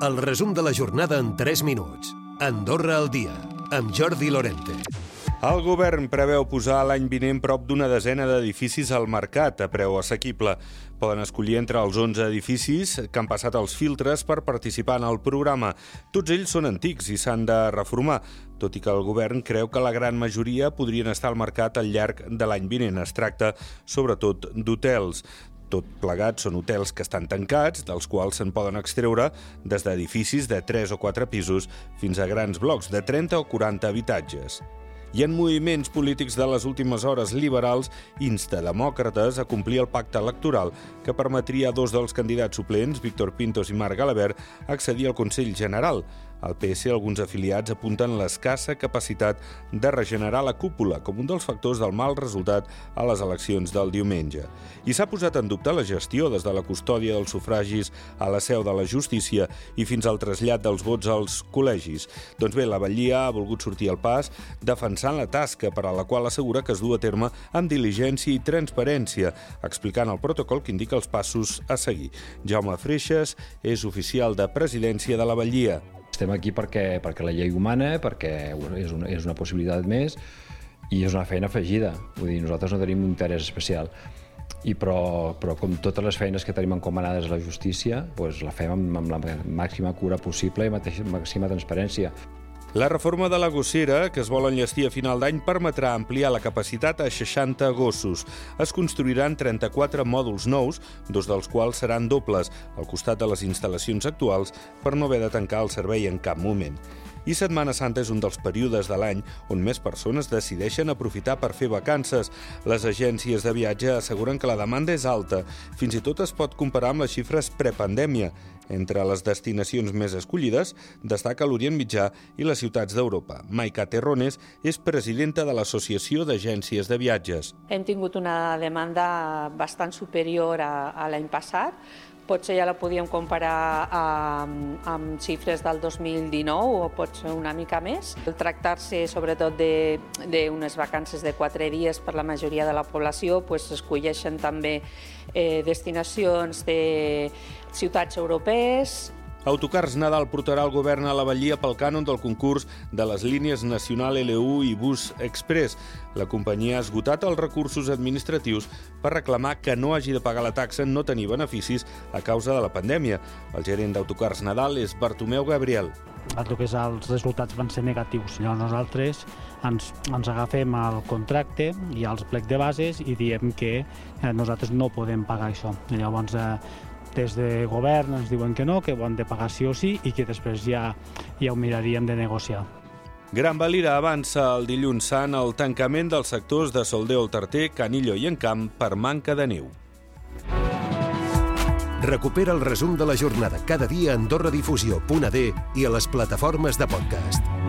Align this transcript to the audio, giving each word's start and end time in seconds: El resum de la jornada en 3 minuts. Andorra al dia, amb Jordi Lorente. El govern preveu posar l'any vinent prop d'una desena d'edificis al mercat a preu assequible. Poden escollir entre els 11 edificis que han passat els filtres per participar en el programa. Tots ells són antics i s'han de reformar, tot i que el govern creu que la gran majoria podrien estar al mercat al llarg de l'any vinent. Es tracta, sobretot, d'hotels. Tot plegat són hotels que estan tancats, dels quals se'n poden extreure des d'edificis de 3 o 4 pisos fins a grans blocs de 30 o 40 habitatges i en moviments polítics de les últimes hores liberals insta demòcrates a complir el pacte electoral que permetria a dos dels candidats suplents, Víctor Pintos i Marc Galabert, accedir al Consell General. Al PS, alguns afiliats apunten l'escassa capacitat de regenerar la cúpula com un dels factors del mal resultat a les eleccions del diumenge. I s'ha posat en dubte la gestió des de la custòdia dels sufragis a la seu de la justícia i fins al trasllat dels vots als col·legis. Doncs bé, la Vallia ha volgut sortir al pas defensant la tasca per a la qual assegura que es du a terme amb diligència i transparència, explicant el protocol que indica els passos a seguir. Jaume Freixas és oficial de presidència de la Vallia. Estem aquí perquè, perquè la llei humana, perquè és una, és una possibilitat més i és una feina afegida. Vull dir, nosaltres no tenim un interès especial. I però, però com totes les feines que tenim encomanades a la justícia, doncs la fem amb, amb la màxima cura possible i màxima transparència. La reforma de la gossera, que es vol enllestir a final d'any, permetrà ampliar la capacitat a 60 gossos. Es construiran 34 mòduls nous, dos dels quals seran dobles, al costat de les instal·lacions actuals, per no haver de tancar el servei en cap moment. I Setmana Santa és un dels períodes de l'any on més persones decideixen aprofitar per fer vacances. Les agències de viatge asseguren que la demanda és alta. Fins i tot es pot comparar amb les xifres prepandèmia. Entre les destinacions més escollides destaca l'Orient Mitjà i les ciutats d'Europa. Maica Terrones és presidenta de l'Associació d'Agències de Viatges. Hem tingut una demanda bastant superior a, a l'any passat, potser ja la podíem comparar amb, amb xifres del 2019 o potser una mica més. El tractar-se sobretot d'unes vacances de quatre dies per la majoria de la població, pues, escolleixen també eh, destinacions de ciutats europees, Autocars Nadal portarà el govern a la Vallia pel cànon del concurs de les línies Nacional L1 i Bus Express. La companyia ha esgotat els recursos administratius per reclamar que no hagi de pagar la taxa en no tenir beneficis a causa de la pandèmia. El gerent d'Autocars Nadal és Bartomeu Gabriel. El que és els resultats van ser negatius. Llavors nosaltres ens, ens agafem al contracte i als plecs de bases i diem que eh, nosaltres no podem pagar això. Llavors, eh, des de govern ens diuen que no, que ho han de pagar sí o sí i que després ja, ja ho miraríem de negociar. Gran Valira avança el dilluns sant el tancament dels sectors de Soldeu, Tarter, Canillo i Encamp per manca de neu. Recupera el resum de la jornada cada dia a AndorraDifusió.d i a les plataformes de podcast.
El 0.00 0.16
resum 0.16 0.52
de 0.54 0.62
la 0.62 0.72
jornada 0.72 1.18
en 1.18 1.34
3 1.36 1.64
minuts. 1.64 2.14
Andorra 2.38 2.98
al 2.98 3.08
dia, 3.10 3.32
amb 3.74 3.90
Jordi 3.90 4.28
Lorente. 4.30 4.76
El 5.42 5.58
govern 5.66 6.06
preveu 6.06 6.44
posar 6.46 6.84
l'any 6.86 7.08
vinent 7.10 7.40
prop 7.42 7.64
d'una 7.66 7.88
desena 7.90 8.28
d'edificis 8.30 8.92
al 8.94 9.08
mercat 9.10 9.58
a 9.58 9.68
preu 9.72 9.98
assequible. 9.98 10.54
Poden 11.02 11.24
escollir 11.24 11.58
entre 11.58 11.82
els 11.82 11.98
11 11.98 12.28
edificis 12.28 12.94
que 13.10 13.18
han 13.18 13.26
passat 13.26 13.58
els 13.58 13.74
filtres 13.74 14.22
per 14.22 14.44
participar 14.46 15.00
en 15.02 15.08
el 15.10 15.18
programa. 15.18 15.74
Tots 16.14 16.30
ells 16.30 16.54
són 16.54 16.70
antics 16.70 17.10
i 17.10 17.18
s'han 17.18 17.48
de 17.50 17.58
reformar, 17.74 18.22
tot 18.62 18.78
i 18.78 18.82
que 18.82 18.94
el 18.94 19.02
govern 19.02 19.42
creu 19.42 19.66
que 19.66 19.82
la 19.82 19.94
gran 19.94 20.18
majoria 20.18 20.70
podrien 20.70 21.10
estar 21.10 21.34
al 21.34 21.42
mercat 21.42 21.82
al 21.82 21.90
llarg 21.90 22.22
de 22.30 22.46
l'any 22.46 22.70
vinent. 22.70 23.02
Es 23.02 23.18
tracta, 23.18 23.56
sobretot, 23.82 24.52
d'hotels. 24.54 25.24
Tot 25.68 25.84
plegat 26.00 26.40
són 26.40 26.56
hotels 26.56 26.94
que 26.94 27.04
estan 27.04 27.28
tancats, 27.28 27.84
dels 27.84 28.08
quals 28.08 28.40
se'n 28.40 28.54
poden 28.56 28.80
extreure 28.80 29.30
des 29.64 29.84
d'edificis 29.84 30.48
de 30.48 30.62
3 30.64 30.96
o 30.96 31.00
4 31.02 31.28
pisos 31.28 31.68
fins 32.00 32.18
a 32.18 32.26
grans 32.30 32.60
blocs 32.62 32.92
de 32.92 33.04
30 33.04 33.40
o 33.42 33.48
40 33.48 33.88
habitatges 33.92 34.62
i 35.16 35.24
en 35.24 35.32
moviments 35.32 35.88
polítics 35.88 36.36
de 36.36 36.46
les 36.46 36.66
últimes 36.68 37.04
hores 37.08 37.32
liberals 37.32 37.90
insta 38.20 38.60
demòcrates 38.64 39.38
a 39.38 39.46
complir 39.48 39.80
el 39.82 39.88
pacte 39.88 40.20
electoral 40.20 40.72
que 41.04 41.16
permetria 41.16 41.70
a 41.70 41.76
dos 41.76 41.94
dels 41.94 42.12
candidats 42.12 42.60
suplents, 42.60 43.00
Víctor 43.00 43.32
Pintos 43.36 43.72
i 43.72 43.76
Marc 43.76 43.96
Galabert, 43.98 44.36
accedir 44.68 45.08
al 45.08 45.16
Consell 45.16 45.54
General. 45.56 46.04
Al 46.40 46.54
PS, 46.54 46.92
alguns 46.94 47.18
afiliats 47.20 47.72
apunten 47.74 48.14
l'escassa 48.18 48.76
capacitat 48.78 49.40
de 49.72 49.90
regenerar 49.90 50.44
la 50.46 50.54
cúpula 50.54 51.00
com 51.02 51.18
un 51.18 51.26
dels 51.26 51.44
factors 51.44 51.80
del 51.82 51.92
mal 51.92 52.14
resultat 52.16 52.68
a 52.94 53.06
les 53.08 53.22
eleccions 53.24 53.72
del 53.74 53.90
diumenge. 53.90 54.44
I 54.86 54.94
s'ha 54.94 55.08
posat 55.10 55.36
en 55.40 55.50
dubte 55.50 55.74
la 55.74 55.84
gestió 55.86 56.30
des 56.30 56.46
de 56.46 56.54
la 56.54 56.62
custòdia 56.62 57.16
dels 57.16 57.34
sufragis 57.34 57.90
a 58.18 58.30
la 58.30 58.40
seu 58.44 58.62
de 58.62 58.74
la 58.74 58.86
justícia 58.86 59.48
i 59.76 59.86
fins 59.88 60.06
al 60.06 60.20
trasllat 60.22 60.62
dels 60.62 60.84
vots 60.86 61.10
als 61.10 61.40
col·legis. 61.52 62.06
Doncs 62.38 62.54
bé, 62.54 62.68
la 62.68 62.78
Vallia 62.78 63.26
ha 63.26 63.34
volgut 63.34 63.66
sortir 63.66 63.90
al 63.90 63.98
pas 63.98 64.30
defensant 64.62 65.18
la 65.18 65.26
tasca 65.26 65.72
per 65.74 65.88
a 65.88 65.94
la 65.94 66.06
qual 66.06 66.30
assegura 66.30 66.62
que 66.62 66.72
es 66.72 66.82
du 66.84 66.94
a 66.94 67.02
terme 67.02 67.32
amb 67.52 67.70
diligència 67.70 68.32
i 68.34 68.42
transparència, 68.44 69.34
explicant 69.66 70.10
el 70.12 70.22
protocol 70.22 70.62
que 70.62 70.74
indica 70.74 70.96
els 70.96 71.10
passos 71.10 71.58
a 71.68 71.76
seguir. 71.76 72.12
Jaume 72.46 72.78
Freixas 72.78 73.34
és 73.62 73.84
oficial 73.84 74.38
de 74.38 74.46
presidència 74.54 75.18
de 75.18 75.26
la 75.26 75.38
Vallia. 75.38 75.80
Estem 76.18 76.32
aquí 76.34 76.50
perquè, 76.50 76.96
perquè 76.98 77.22
la 77.22 77.30
llei 77.30 77.52
humana, 77.54 77.92
perquè 78.02 78.30
és 78.74 78.90
una, 78.90 79.06
és 79.06 79.22
una 79.22 79.36
possibilitat 79.38 79.84
més 79.86 80.16
i 80.90 81.04
és 81.06 81.14
una 81.14 81.22
feina 81.22 81.46
afegida. 81.46 81.92
Vull 82.16 82.32
dir, 82.32 82.40
nosaltres 82.42 82.74
no 82.74 82.80
tenim 82.80 83.04
un 83.04 83.12
interès 83.12 83.44
especial. 83.44 83.86
I 84.66 84.74
però, 84.74 85.36
però 85.38 85.54
com 85.60 85.76
totes 85.78 86.02
les 86.02 86.18
feines 86.18 86.42
que 86.42 86.56
tenim 86.56 86.74
encomanades 86.74 87.28
a 87.28 87.36
la 87.36 87.38
justícia, 87.38 88.00
doncs 88.18 88.42
la 88.42 88.50
fem 88.50 88.74
amb, 88.74 88.98
amb 88.98 89.14
la 89.14 89.36
màxima 89.46 89.94
cura 89.94 90.18
possible 90.18 90.66
i 90.66 90.74
màxima 90.74 91.46
transparència. 91.54 92.10
La 92.74 92.86
reforma 92.90 93.30
de 93.30 93.38
la 93.38 93.48
gossera, 93.48 94.10
que 94.12 94.20
es 94.20 94.28
vol 94.28 94.44
enllestir 94.50 94.84
a 94.84 94.90
final 94.92 95.22
d'any, 95.22 95.38
permetrà 95.40 95.94
ampliar 95.96 96.28
la 96.34 96.42
capacitat 96.44 97.00
a 97.00 97.06
60 97.08 97.70
gossos. 97.72 98.26
Es 98.60 98.74
construiran 98.76 99.38
34 99.40 100.04
mòduls 100.04 100.44
nous, 100.52 100.76
dos 101.08 101.30
dels 101.30 101.48
quals 101.48 101.80
seran 101.80 102.10
dobles, 102.12 102.52
al 102.76 102.84
costat 102.90 103.24
de 103.24 103.30
les 103.32 103.46
instal·lacions 103.46 104.04
actuals, 104.12 104.52
per 104.84 104.92
no 105.00 105.08
haver 105.08 105.22
de 105.24 105.32
tancar 105.32 105.62
el 105.64 105.72
servei 105.72 106.04
en 106.12 106.20
cap 106.20 106.36
moment. 106.36 106.76
I 107.28 107.34
Setmana 107.36 107.74
Santa 107.76 108.00
és 108.00 108.08
un 108.08 108.22
dels 108.24 108.38
períodes 108.40 108.88
de 108.88 108.96
l'any 108.96 109.18
on 109.52 109.60
més 109.60 109.76
persones 109.84 110.30
decideixen 110.32 110.88
aprofitar 110.88 111.34
per 111.36 111.50
fer 111.52 111.68
vacances. 111.68 112.30
Les 112.64 112.86
agències 112.88 113.44
de 113.44 113.52
viatge 113.52 113.90
asseguren 113.98 114.40
que 114.40 114.48
la 114.48 114.56
demanda 114.56 114.94
és 114.96 115.04
alta. 115.04 115.42
Fins 115.76 115.98
i 115.98 116.00
tot 116.00 116.24
es 116.24 116.32
pot 116.32 116.56
comparar 116.56 116.94
amb 116.94 117.04
les 117.04 117.12
xifres 117.12 117.52
prepandèmia. 117.60 118.32
Entre 118.72 119.04
les 119.04 119.20
destinacions 119.24 119.92
més 119.92 120.16
escollides 120.16 120.72
destaca 121.04 121.44
l'Orient 121.44 121.76
Mitjà 121.76 122.08
i 122.40 122.48
les 122.48 122.64
ciutats 122.64 122.96
d'Europa. 122.96 123.42
Maica 123.52 123.84
Terrones 123.92 124.40
és 124.64 124.80
presidenta 124.80 125.44
de 125.44 125.52
l'Associació 125.52 126.24
d'Agències 126.24 126.88
de 126.88 126.96
Viatges. 126.96 127.52
Hem 127.68 127.84
tingut 127.84 128.16
una 128.16 128.56
demanda 128.56 129.50
bastant 129.52 129.92
superior 129.92 130.64
a, 130.64 130.72
a 130.96 131.12
l'any 131.12 131.28
passat, 131.28 131.76
potser 132.28 132.58
ja 132.58 132.66
la 132.68 132.76
podíem 132.78 133.08
comparar 133.10 133.88
amb, 133.94 134.78
amb 134.88 135.16
xifres 135.24 135.64
del 135.64 135.80
2019 135.80 136.84
o 136.84 136.88
potser 136.94 137.32
una 137.32 137.54
mica 137.56 137.80
més. 137.84 138.14
El 138.28 138.36
tractar-se 138.38 139.06
sobretot 139.10 139.56
d'unes 139.58 140.78
vacances 140.78 141.24
de 141.24 141.34
quatre 141.38 141.70
dies 141.72 142.02
per 142.04 142.14
la 142.18 142.26
majoria 142.26 142.68
de 142.68 142.76
la 142.76 142.84
població, 142.84 143.40
pues, 143.48 143.70
escolleixen 143.74 144.38
també 144.38 144.78
eh, 145.32 145.62
destinacions 145.66 146.64
de 146.68 147.30
ciutats 147.72 148.20
europees, 148.20 148.98
Autocars 149.46 149.94
Nadal 149.94 150.26
portarà 150.26 150.64
el 150.66 150.72
govern 150.74 151.06
a 151.06 151.12
la 151.14 151.22
Vallia 151.22 151.56
pel 151.62 151.76
cànon 151.78 152.04
del 152.04 152.18
concurs 152.18 152.66
de 152.90 153.04
les 153.06 153.22
línies 153.22 153.62
Nacional 153.62 154.18
L1 154.18 154.66
i 154.66 154.74
Bus 154.74 155.12
Express. 155.22 155.78
La 156.18 156.26
companyia 156.26 156.78
ha 156.78 156.82
esgotat 156.82 157.22
els 157.24 157.38
recursos 157.38 157.88
administratius 157.94 158.66
per 159.02 159.14
reclamar 159.14 159.60
que 159.62 159.76
no 159.76 159.94
hagi 159.94 160.16
de 160.16 160.20
pagar 160.24 160.42
la 160.42 160.54
taxa 160.56 160.82
en 160.82 160.92
no 160.92 161.04
tenir 161.06 161.28
beneficis 161.30 161.86
a 162.12 162.20
causa 162.20 162.52
de 162.52 162.64
la 162.64 162.72
pandèmia. 162.74 163.20
El 163.54 163.64
gerent 163.64 163.94
d'Autocars 163.94 164.42
Nadal 164.42 164.82
és 164.82 164.96
Bartomeu 164.98 165.46
Gabriel. 165.46 165.92
El 166.36 166.50
que 166.50 166.66
és 166.66 166.74
els 166.76 167.06
resultats 167.08 167.56
van 167.56 167.70
ser 167.72 167.86
negatius. 167.86 168.40
Llavors 168.42 168.60
nosaltres 168.60 169.22
ens, 169.64 169.92
ens 170.10 170.28
agafem 170.28 170.74
al 170.76 170.98
contracte 171.08 171.70
i 171.96 172.04
als 172.04 172.26
plecs 172.28 172.50
de 172.50 172.58
bases 172.60 173.00
i 173.06 173.14
diem 173.16 173.54
que 173.56 173.72
eh, 173.80 174.32
nosaltres 174.34 174.74
no 174.74 174.90
podem 174.92 175.24
pagar 175.24 175.48
això. 175.54 175.72
Llavors, 175.94 176.34
eh, 176.34 176.58
des 177.18 177.34
de 177.34 177.66
govern 177.66 178.14
ens 178.20 178.30
diuen 178.30 178.54
que 178.54 178.64
no, 178.64 178.80
que 178.80 178.94
ho 178.94 179.04
han 179.04 179.16
de 179.18 179.26
pagar 179.26 179.50
sí 179.50 179.66
o 179.66 179.74
sí 179.74 179.96
i 180.06 180.14
que 180.14 180.26
després 180.28 180.62
ja, 180.64 180.92
ja 181.40 181.52
ho 181.52 181.56
miraríem 181.58 182.06
de 182.06 182.16
negociar. 182.16 182.62
Gran 183.32 183.58
Valira 183.60 183.98
avança 183.98 184.46
el 184.56 184.64
dilluns 184.70 185.10
sant 185.10 185.34
el 185.36 185.52
tancament 185.58 186.08
dels 186.14 186.30
sectors 186.32 186.72
de 186.72 186.86
Soldeu, 186.88 187.28
Tarter, 187.28 187.68
Canillo 187.76 188.16
i 188.16 188.24
Encamp 188.30 188.70
per 188.78 188.94
manca 188.96 189.36
de 189.36 189.46
neu. 189.50 189.68
Recupera 192.00 192.54
el 192.54 192.62
resum 192.62 192.96
de 192.96 193.04
la 193.04 193.18
jornada 193.18 193.58
cada 193.66 193.90
dia 193.90 194.14
a 194.14 194.16
AndorraDifusió.d 194.16 195.46
i 195.74 195.84
a 195.84 195.90
les 195.90 196.08
plataformes 196.08 196.78
de 196.78 196.86
podcast. 196.86 197.67